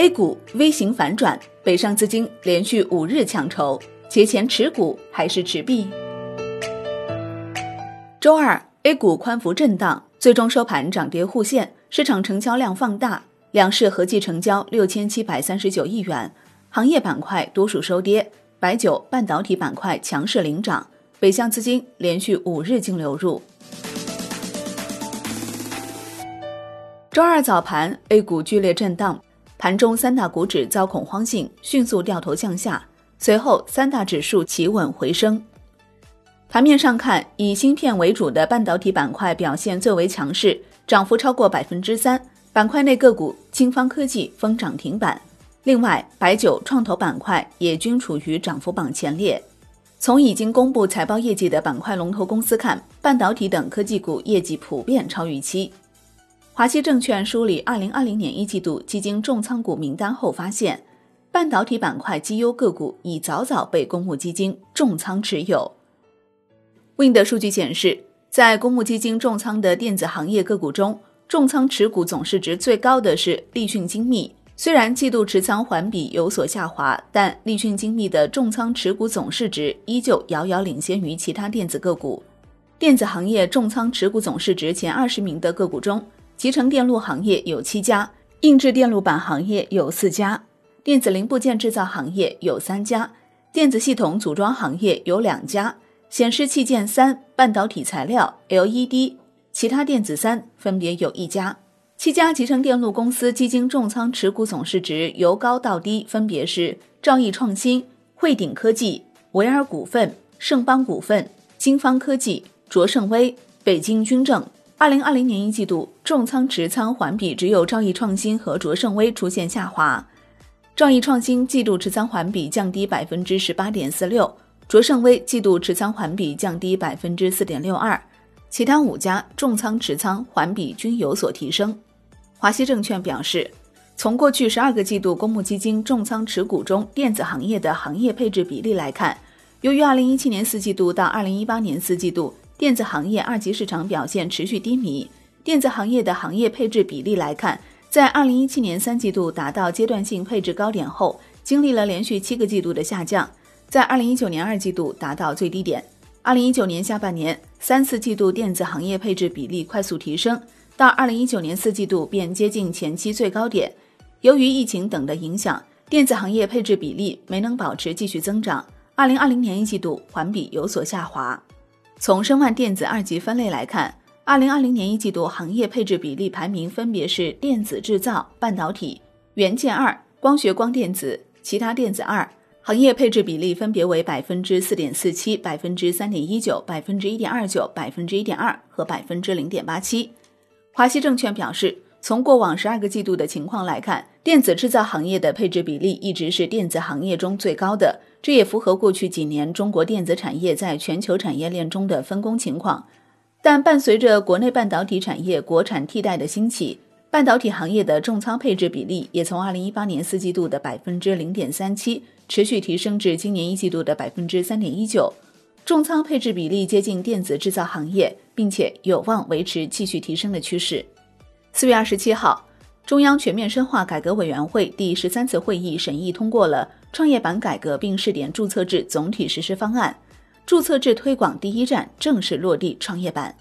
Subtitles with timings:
[0.00, 5.86] A 股 V 型反转，北上资金连续五日抢筹，节前持股还是持币？
[8.18, 16.32] 周二，A 股宽幅震荡，最终收盘涨跌互现，市场成交量放大，两市合计成交六千七百三十九亿元，
[16.70, 20.86] 行业板块多数收跌，白酒、半导体板块强势领涨，
[21.18, 23.42] 北向资金连续五日净流入。
[27.10, 29.20] 周二早盘，A 股剧烈震荡。
[29.60, 32.82] 盘中三大股指遭恐慌性迅速掉头向下，
[33.18, 35.38] 随后三大指数企稳回升。
[36.48, 42.18] 盘面上看，以芯片为主的半导体板块表现最为强势，涨幅超过百分之三。
[42.54, 45.20] 板块内个股清方科技封涨停板，
[45.64, 49.40] 另外白酒、创投板块也均处于涨幅榜前列。
[49.98, 55.70] 从已经公布财报业绩的板块龙头公司看，半导体等科技股业绩普遍超预期。
[56.52, 60.82] 华西证券梳理二零二零年一季度基金重仓股名单后发现，
[61.30, 65.70] 半导体板块绩优个股已早早被公募基金重仓持有。
[66.96, 74.30] Wind 数据显示，在公募基金重仓的电子行业个股中，重仓持股总市值最高的是立讯精密。
[74.56, 82.22] 虽然季度持仓环比有所下滑，但立讯精密的重仓持股总市值依旧遥遥领先于其他电子个股。
[82.78, 86.04] 电子行业重仓持股总市值前二十名的个股中，
[86.40, 90.42] 集成电路行业有七家，硬质电路板行业有四家，
[90.82, 93.12] 电子零部件制造行业有三家，
[93.52, 95.76] 电子系统组装行业有两家，
[96.08, 99.16] 显示器件三，半导体材料、LED，
[99.52, 101.58] 其他电子三分别有一家。
[101.98, 109.02] 七家集成电路公司基金重仓持股总市值由高到低分别是兆易创新、汇顶科技、
[109.32, 114.42] 维尔股份、盛邦股份、金方科技、卓胜微、北京军政。
[114.80, 120.02] 二零二零年一季度重仓持仓环比只有兆易创新和卓胜微出现下滑，
[120.74, 124.34] 兆易创新季度持仓环比降低百分之十八点四六，
[124.66, 128.02] 卓胜微季度持仓环比降低百分之四点六二，
[128.48, 131.78] 其他五家重仓持仓环比均有所提升。
[132.38, 133.50] 华西证券表示，
[133.96, 139.14] 从过去十二个季度公募基金重仓持股中电子行业的行业配置比例来看，
[139.60, 142.32] 由于二零一七年四季度到二零一八年四季度。
[142.60, 145.08] 电子行业二级市场表现持续低迷，
[145.42, 153.26] 电子行业的行业配置比例来看，在二零一七年三季度达到阶段性配置高点后，经历了连续七个季度的下降，
[153.70, 155.82] 在二零一九年二季度达到最低点。
[156.20, 160.38] 二零一九年下半年三四季度电子行业配置比例快速提升，
[160.76, 163.72] 到二零一九年四季度便接近前期最高点。
[164.20, 168.62] 由于疫情等的影响，电子行业配置比例没能保持继续增长，
[168.96, 171.42] 二零二零年一季度环比有所下滑。
[172.02, 173.94] 从申万电子二级分类来看，
[174.24, 179.02] 二零二零年一季度行业配置比例排名分别是电子制造、半导体、
[179.34, 182.26] 元件二、光学光电子、其他电子二，
[182.62, 190.10] 行业配置比例分别为百分之四点四七、百分之三点一九、百分之一点二九、百分之一点二和百分之零点八七。
[190.72, 198.00] 华西证券表示，从过往十二个季度的情况来看，电子制造行业的配置比例一直是电子行业中最高的。
[198.22, 202.86] 这也符合过去几年中国电子产业在全球产业链中的分工情况，
[203.40, 206.78] 但伴随着国内半导体产业国产替代的兴起，
[207.10, 215.10] 半导体行业的重仓配置比例也从二零一八年四季度的百分之零点三七持续提升至今年一季度的百分之三点一九，
[215.64, 220.84] 重仓配置比例接近电子制造行业，并且有望维持继续提升的趋势。
[221.54, 222.46] 四月二十七号，
[222.86, 226.68] 中央全面深化改革委员会第十三次会议审议通过了。
[226.92, 229.96] 创业板改革并试点注册制总体实施方案，
[230.44, 232.76] 注册制推广第一站正式落地。
[232.80, 233.32] 创业板，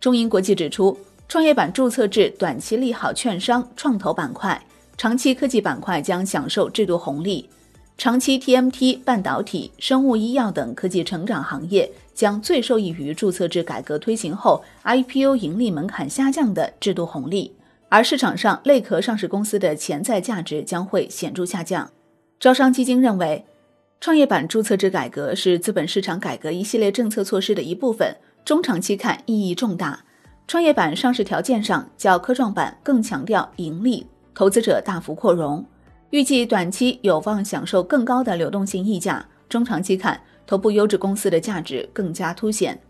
[0.00, 4.60] 中银国际指出，创业板注册制短期利好券商、创投板块，
[4.96, 7.48] 长期科技板块将享受制度红利，
[7.96, 17.54] 长期 TMT、半导体、生物医药等科技成长行业将最受益于注册制改革推行后 IPO 盈利门槛下降的制度红利，
[17.92, 21.90] 而市场上类壳上市公司的潜在价值将会显著下降。
[22.40, 23.44] 招商基金认为，
[24.00, 28.16] 创业板注册制改革是资本市场改革一系列政策措施的一部分，
[28.46, 30.02] 中长期看意义重大。
[30.48, 35.62] 创业板上市条件上较科创板更强调盈利，投资者大幅扩容，
[36.08, 39.22] 预计短期有望享受更高的流动性溢价。
[39.50, 42.80] 中长期看，头部优质公司的价值更加凸显。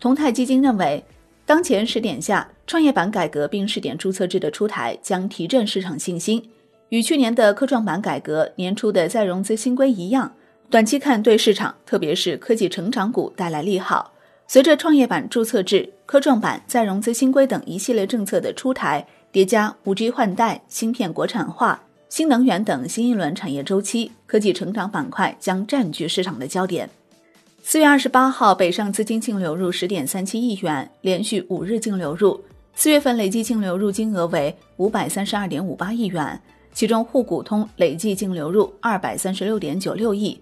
[0.00, 1.04] 同泰基金认为，
[1.46, 6.42] 当前时点下，创业板改革并试点注册制的出台将提振市场信心。
[6.88, 10.32] 与去年的科创板改革年初的再融资新规一样，
[10.70, 14.12] 短期看对市场，特别是科技成长股带来利好。
[14.46, 26.88] 随着创业板注册制、科创板再融资新规等一系列政策的出台，叠加五 G 换代、芯片国产化、新能源等新一轮产业周期，科技成长板块将占据市场的焦点。
[27.66, 32.38] 四月二十八号，北上资金净流入十点三七亿元，连续五日净流入。
[32.74, 36.38] 四月份累计净流入金额为五百三十二点五八亿元，
[36.74, 40.38] 其中沪股通累计净流入二百三十六点九六亿，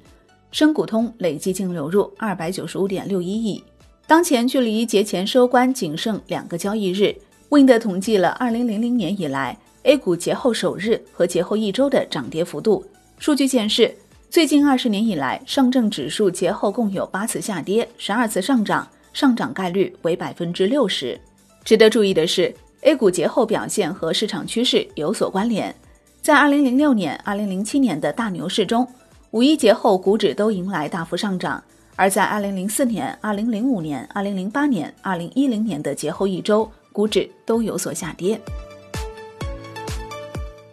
[0.51, 3.63] 深股通累计净流入二百九十五点六一亿。
[4.09, 7.15] 当前距离节前收官仅剩两个交易日
[7.51, 12.85] ，Wind 统计了二零零零年以来 A 股节后首日和节后一周的涨跌幅度。
[13.21, 13.95] 数据显示，
[14.33, 21.21] 最近二十年以来，上证指数节后共有八次下跌，十二次上涨，上涨概率为百分之六十。
[21.65, 22.51] 值得注意的是
[22.81, 25.75] ，A 股节后表现和市场趋势有所关联。
[26.23, 28.89] 在二零零六年、二零零七年的大牛市中，
[29.33, 31.63] 五一节后股指都迎来大幅上涨；
[31.95, 38.41] 而在二零零四年、二零零五年、二零零八年、二零一零年的节后一周，股指都有所下跌。